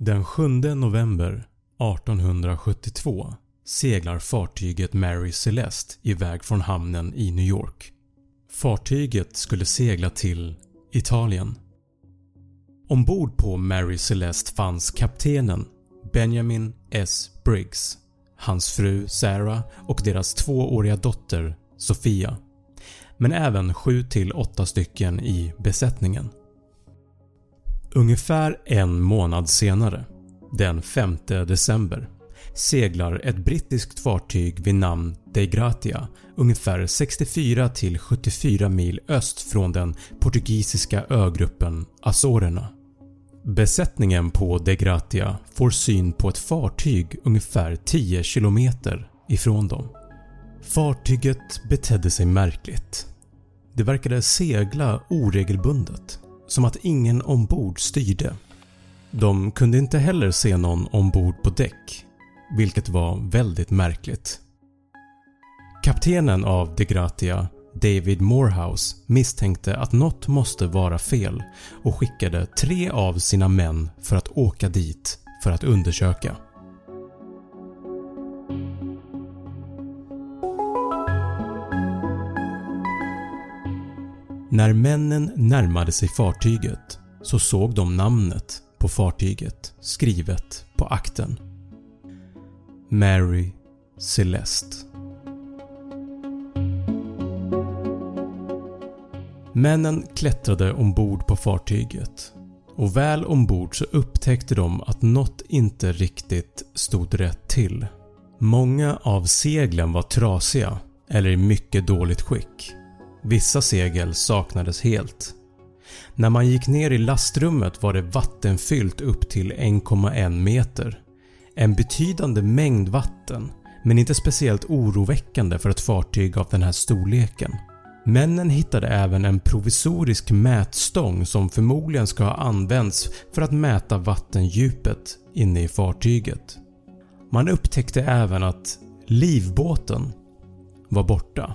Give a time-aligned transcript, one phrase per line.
[0.00, 7.92] Den 7 november 1872 seglar fartyget Mary Celeste iväg från hamnen i New York.
[8.50, 10.56] Fartyget skulle segla till
[10.92, 11.54] Italien.
[12.88, 15.66] Ombord på Mary Celeste fanns kaptenen
[16.12, 17.30] Benjamin S.
[17.44, 17.98] Briggs,
[18.36, 22.36] hans fru Sarah och deras tvååriga dotter Sofia,
[23.16, 26.30] men även 7-8 stycken i besättningen.
[27.98, 30.04] Ungefär en månad senare,
[30.52, 32.08] den 5 december,
[32.54, 41.04] seglar ett brittiskt fartyg vid namn Dei Gratia ungefär 64-74 mil öst från den portugisiska
[41.10, 42.68] ögruppen Azorerna.
[43.44, 48.58] Besättningen på Dei Gratia får syn på ett fartyg ungefär 10 km
[49.28, 49.88] ifrån dem.
[50.62, 53.06] Fartyget betedde sig märkligt.
[53.74, 58.34] Det verkade segla oregelbundet, som att ingen ombord styrde.
[59.10, 62.06] De kunde inte heller se någon ombord på däck,
[62.56, 64.40] vilket var väldigt märkligt.
[65.82, 71.42] Kaptenen av De Gratia, David Morehouse misstänkte att något måste vara fel
[71.82, 76.36] och skickade tre av sina män för att åka dit för att undersöka.
[84.58, 91.38] När männen närmade sig fartyget så såg de namnet på fartyget skrivet på akten.
[92.90, 93.52] Mary
[93.98, 94.76] Celeste.
[99.52, 102.32] Männen klättrade ombord på fartyget
[102.76, 107.86] och väl ombord så upptäckte de att något inte riktigt stod rätt till.
[108.38, 110.78] Många av seglen var trasiga
[111.10, 112.77] eller i mycket dåligt skick.
[113.28, 115.34] Vissa segel saknades helt.
[116.14, 121.02] När man gick ner i lastrummet var det vattenfyllt upp till 1,1 meter.
[121.56, 123.52] En betydande mängd vatten
[123.84, 127.52] men inte speciellt oroväckande för ett fartyg av den här storleken.
[128.04, 135.16] Männen hittade även en provisorisk mätstång som förmodligen ska ha använts för att mäta vattendjupet
[135.34, 136.58] inne i fartyget.
[137.32, 140.12] Man upptäckte även att livbåten
[140.88, 141.54] var borta.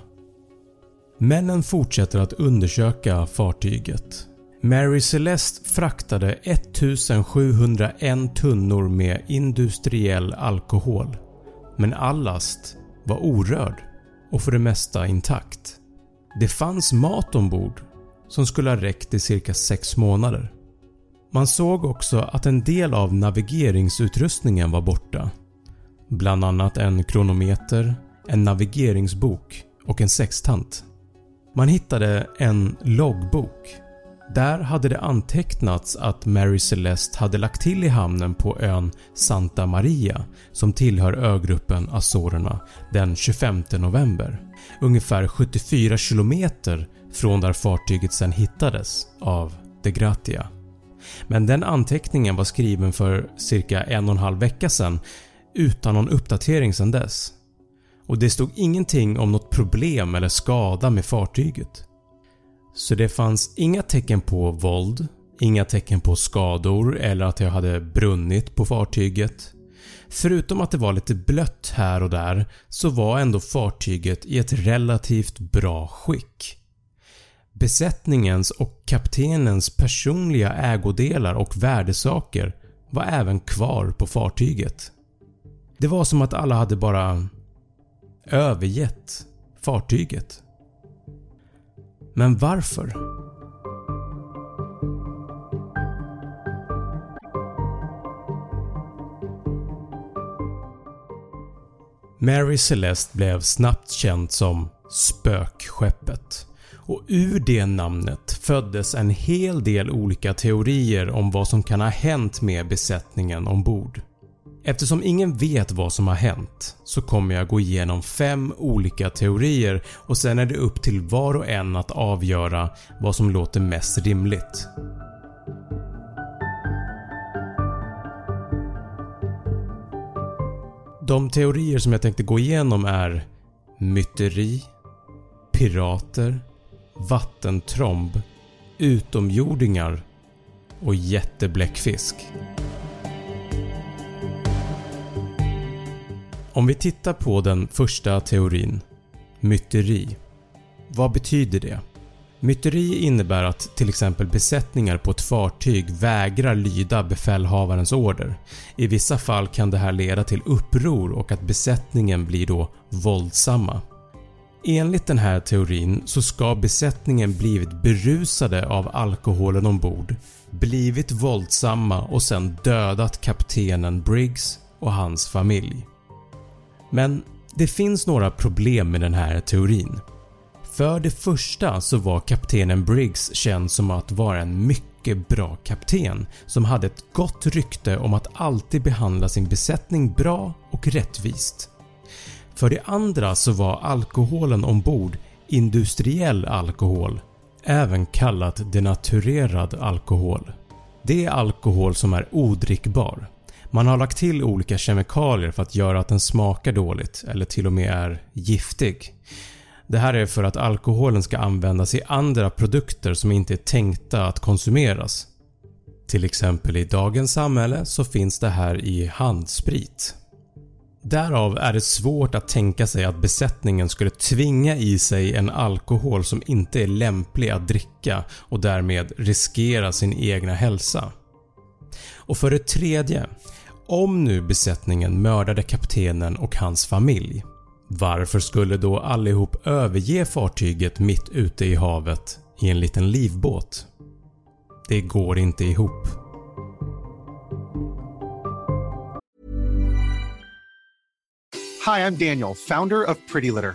[1.18, 4.26] Männen fortsätter att undersöka fartyget.
[4.62, 11.16] Mary Celeste fraktade 1701 tunnor med industriell alkohol
[11.76, 13.82] men all last var orörd
[14.32, 15.76] och för det mesta intakt.
[16.40, 17.80] Det fanns mat ombord
[18.28, 20.52] som skulle ha räckt i cirka 6 månader.
[21.32, 25.30] Man såg också att en del av navigeringsutrustningen var borta.
[26.08, 27.94] Bland annat en kronometer,
[28.28, 30.84] en navigeringsbok och en sextant.
[31.56, 33.76] Man hittade en loggbok.
[34.34, 39.66] Där hade det antecknats att Mary Celeste hade lagt till i hamnen på ön Santa
[39.66, 42.60] Maria som tillhör ögruppen Azorerna
[42.92, 44.40] den 25 november.
[44.80, 46.48] Ungefär 74 km
[47.12, 50.48] från där fartyget sen hittades av De Gratia.
[51.28, 55.00] Men den anteckningen var skriven för cirka en och en halv vecka sedan
[55.54, 57.32] utan någon uppdatering sedan dess
[58.06, 61.84] och det stod ingenting om något problem eller skada med fartyget.
[62.74, 65.08] Så det fanns inga tecken på våld,
[65.40, 69.52] inga tecken på skador eller att jag hade brunnit på fartyget.
[70.08, 74.52] Förutom att det var lite blött här och där så var ändå fartyget i ett
[74.52, 76.58] relativt bra skick.
[77.52, 82.56] Besättningens och kaptenens personliga ägodelar och värdesaker
[82.90, 84.92] var även kvar på fartyget.
[85.78, 87.28] Det var som att alla hade bara
[88.26, 89.26] övergett
[89.60, 90.42] fartyget.
[92.14, 93.14] Men varför?
[102.18, 106.46] Mary Celeste blev snabbt känd som “spökskeppet”
[106.86, 111.88] och ur det namnet föddes en hel del olika teorier om vad som kan ha
[111.88, 114.00] hänt med besättningen ombord.
[114.66, 119.82] Eftersom ingen vet vad som har hänt så kommer jag gå igenom 5 olika teorier
[120.06, 122.70] och sen är det upp till var och en att avgöra
[123.00, 124.68] vad som låter mest rimligt.
[131.06, 133.26] De teorier som jag tänkte gå igenom är
[133.78, 134.62] myteri,
[135.52, 136.40] pirater,
[137.10, 138.20] vattentromb,
[138.78, 140.02] utomjordingar
[140.80, 142.16] och jättebläckfisk.
[146.56, 148.80] Om vi tittar på den första teorin,
[149.40, 150.16] myteri.
[150.88, 151.80] Vad betyder det?
[152.40, 158.34] Myteri innebär att till exempel besättningar på ett fartyg vägrar lyda befälhavarens order.
[158.76, 163.80] I vissa fall kan det här leda till uppror och att besättningen blir då våldsamma.
[164.64, 170.14] Enligt den här teorin så ska besättningen blivit berusade av alkoholen ombord,
[170.50, 175.86] blivit våldsamma och sen dödat kaptenen Briggs och hans familj.
[176.94, 177.22] Men
[177.54, 180.00] det finns några problem med den här teorin.
[180.72, 186.26] För det första så var kaptenen Briggs känd som att vara en mycket bra kapten
[186.46, 191.70] som hade ett gott rykte om att alltid behandla sin besättning bra och rättvist.
[192.54, 195.18] För det andra så var alkoholen ombord
[195.48, 197.20] industriell alkohol,
[197.64, 200.52] även kallat denaturerad alkohol.
[201.02, 203.30] Det är alkohol som är odrickbar.
[203.74, 207.66] Man har lagt till olika kemikalier för att göra att den smakar dåligt eller till
[207.66, 209.14] och med är giftig.
[209.86, 214.26] Det här är för att alkoholen ska användas i andra produkter som inte är tänkta
[214.26, 215.26] att konsumeras.
[216.08, 220.14] Till exempel i dagens samhälle så finns det här i handsprit.
[221.02, 226.24] Därav är det svårt att tänka sig att besättningen skulle tvinga i sig en alkohol
[226.24, 231.12] som inte är lämplig att dricka och därmed riskera sin egna hälsa.
[232.26, 233.26] Och för det tredje,
[233.86, 237.44] om nu besättningen mördade kaptenen och hans familj,
[237.88, 243.86] varför skulle då allihop överge fartyget mitt ute i havet i en liten livbåt?
[244.88, 246.08] Det går inte ihop.
[251.86, 253.74] Hi, I'm Daniel, founder of Pretty Litter.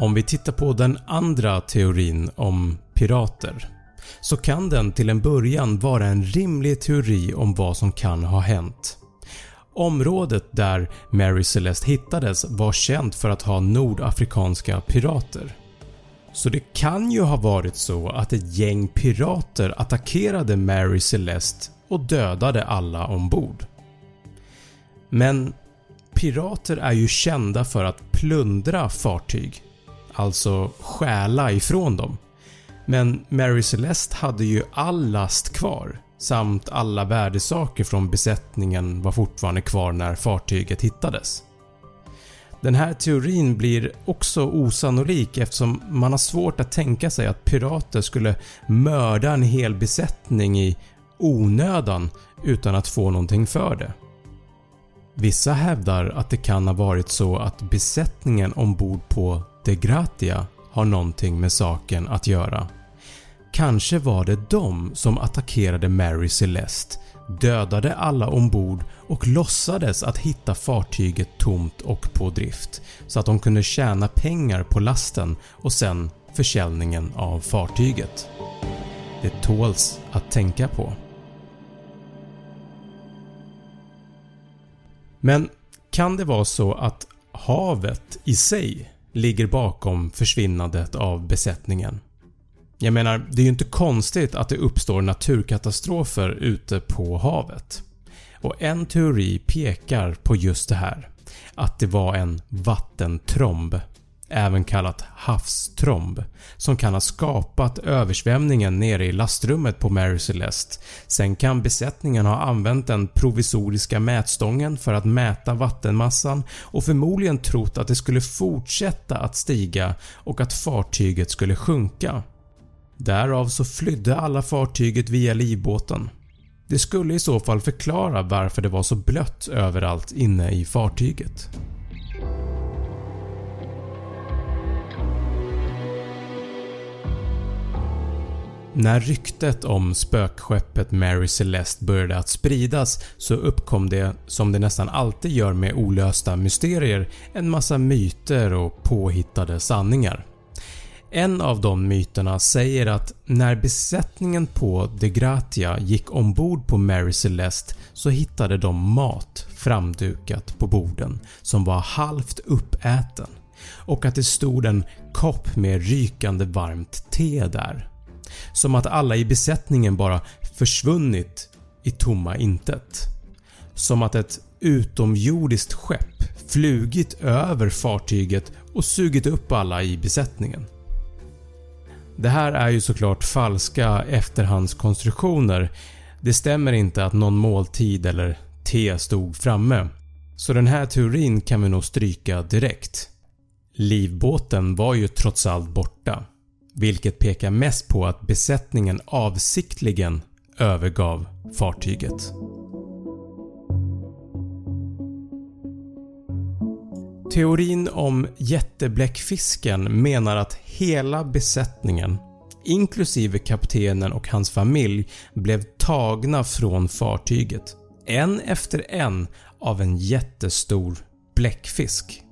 [0.00, 3.68] Om vi tittar på den andra teorin om pirater
[4.20, 8.40] så kan den till en början vara en rimlig teori om vad som kan ha
[8.40, 8.98] hänt.
[9.74, 15.56] Området där Mary Celeste hittades var känt för att ha nordafrikanska pirater.
[16.32, 22.00] Så det kan ju ha varit så att ett gäng pirater attackerade Mary Celeste och
[22.00, 23.66] dödade alla ombord.
[25.10, 25.52] Men
[26.14, 29.62] pirater är ju kända för att plundra fartyg,
[30.18, 32.18] alltså stjäla ifrån dem.
[32.86, 39.60] Men Mary Celeste hade ju all last kvar samt alla värdesaker från besättningen var fortfarande
[39.60, 41.42] kvar när fartyget hittades.
[42.60, 48.00] Den här teorin blir också osannolik eftersom man har svårt att tänka sig att pirater
[48.00, 48.34] skulle
[48.66, 50.76] mörda en hel besättning i
[51.18, 52.10] onödan
[52.44, 53.92] utan att få någonting för det.
[55.14, 60.84] Vissa hävdar att det kan ha varit så att besättningen ombord på de Gratia har
[60.84, 62.68] någonting med saken att göra.
[63.52, 66.98] Kanske var det de som attackerade Mary Celeste,
[67.40, 73.38] dödade alla ombord och låtsades att hitta fartyget tomt och på drift så att de
[73.38, 78.28] kunde tjäna pengar på lasten och sen försäljningen av fartyget.
[79.22, 80.92] Det tåls att tänka på.
[85.20, 85.48] Men
[85.90, 92.00] kan det vara så att havet i sig ligger bakom försvinnandet av besättningen?
[92.78, 97.82] Jag menar, det är ju inte konstigt att det uppstår naturkatastrofer ute på havet.
[98.40, 101.08] Och en teori pekar på just det här.
[101.54, 103.80] Att det var en vattentromb
[104.28, 106.24] även kallat havstromb,
[106.56, 110.76] som kan ha skapat översvämningen nere i lastrummet på Mary Celeste.
[111.06, 117.78] Sen kan besättningen ha använt den provisoriska mätstången för att mäta vattenmassan och förmodligen trott
[117.78, 122.22] att det skulle fortsätta att stiga och att fartyget skulle sjunka.
[122.96, 126.10] Därav så flydde alla fartyget via livbåten.
[126.68, 131.50] Det skulle i så fall förklara varför det var så blött överallt inne i fartyget.
[138.74, 144.88] När ryktet om spökskeppet Mary Celeste började att spridas så uppkom det, som det nästan
[144.88, 150.26] alltid gör med olösta mysterier, en massa myter och påhittade sanningar.
[151.10, 157.12] En av de myterna säger att när besättningen på De Gratia gick ombord på Mary
[157.12, 163.28] Celeste så hittade de mat framdukat på borden som var halvt uppäten
[163.70, 167.88] och att det stod en kopp med rykande varmt te där.
[168.52, 170.20] Som att alla i besättningen bara
[170.54, 171.48] försvunnit
[171.82, 173.06] i tomma intet.
[173.74, 180.66] Som att ett utomjordiskt skepp flugit över fartyget och sugit upp alla i besättningen.
[182.16, 185.72] Det här är ju såklart falska efterhandskonstruktioner.
[186.20, 189.88] Det stämmer inte att någon måltid eller te stod framme.
[190.36, 193.08] Så den här teorin kan vi nog stryka direkt.
[193.74, 196.24] Livbåten var ju trots allt borta
[196.78, 200.22] vilket pekar mest på att besättningen avsiktligen
[200.58, 201.26] övergav
[201.58, 202.32] fartyget.
[207.32, 212.18] Teorin om jättebläckfisken menar att hela besättningen
[212.64, 219.28] inklusive kaptenen och hans familj blev tagna från fartyget en efter en
[219.60, 220.96] av en jättestor
[221.36, 222.22] bläckfisk.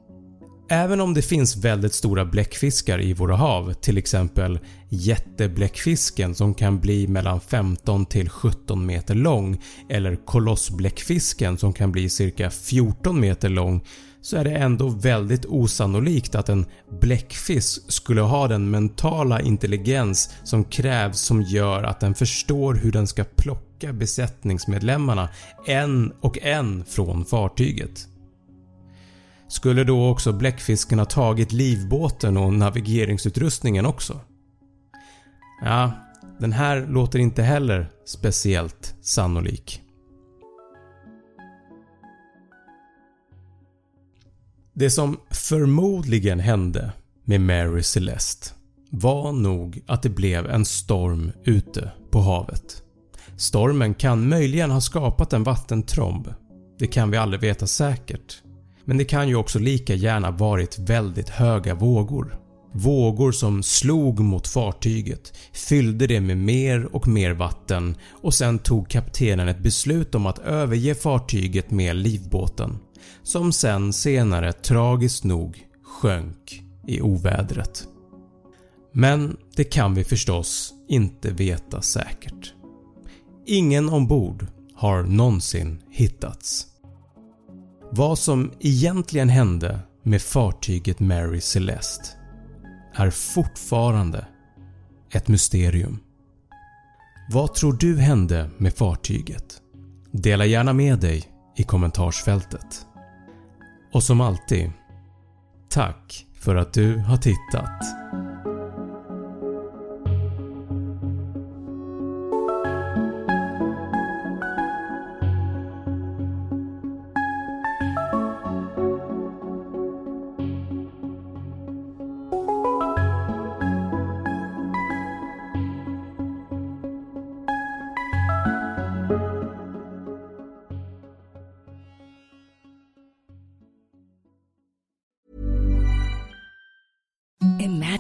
[0.69, 4.59] Även om det finns väldigt stora bläckfiskar i våra hav, till exempel
[4.89, 12.09] jättebläckfisken som kan bli mellan 15 till 17 meter lång eller kolossbläckfisken som kan bli
[12.09, 13.85] cirka 14 meter lång
[14.21, 16.67] så är det ändå väldigt osannolikt att en
[17.01, 23.07] bläckfisk skulle ha den mentala intelligens som krävs som gör att den förstår hur den
[23.07, 25.29] ska plocka besättningsmedlemmarna
[25.67, 28.09] en och en från fartyget.
[29.49, 34.21] Skulle då också bläckfisken ha tagit livbåten och navigeringsutrustningen också?
[35.63, 35.93] Ja,
[36.41, 39.83] den här låter inte heller speciellt sannolik.
[44.73, 46.93] Det som förmodligen hände
[47.25, 48.51] med Mary Celeste
[48.91, 52.83] var nog att det blev en storm ute på havet.
[53.37, 56.35] Stormen kan möjligen ha skapat en vattentromb.
[56.79, 58.43] Det kan vi aldrig veta säkert.
[58.89, 62.39] Men det kan ju också lika gärna varit väldigt höga vågor.
[62.73, 68.89] Vågor som slog mot fartyget, fyllde det med mer och mer vatten och sen tog
[68.89, 72.79] kaptenen ett beslut om att överge fartyget med livbåten
[73.23, 77.85] som sen senare tragiskt nog sjönk i ovädret.
[78.93, 82.55] Men det kan vi förstås inte veta säkert.
[83.47, 86.67] Ingen ombord har någonsin hittats.
[87.97, 92.05] Vad som egentligen hände med fartyget Mary Celeste
[92.95, 94.27] är fortfarande
[95.13, 95.99] ett mysterium.
[97.31, 99.61] Vad tror du hände med fartyget?
[100.13, 101.25] Dela gärna med dig
[101.57, 102.87] i kommentarsfältet.
[103.93, 104.73] Och som alltid,
[105.71, 107.83] tack för att du har tittat.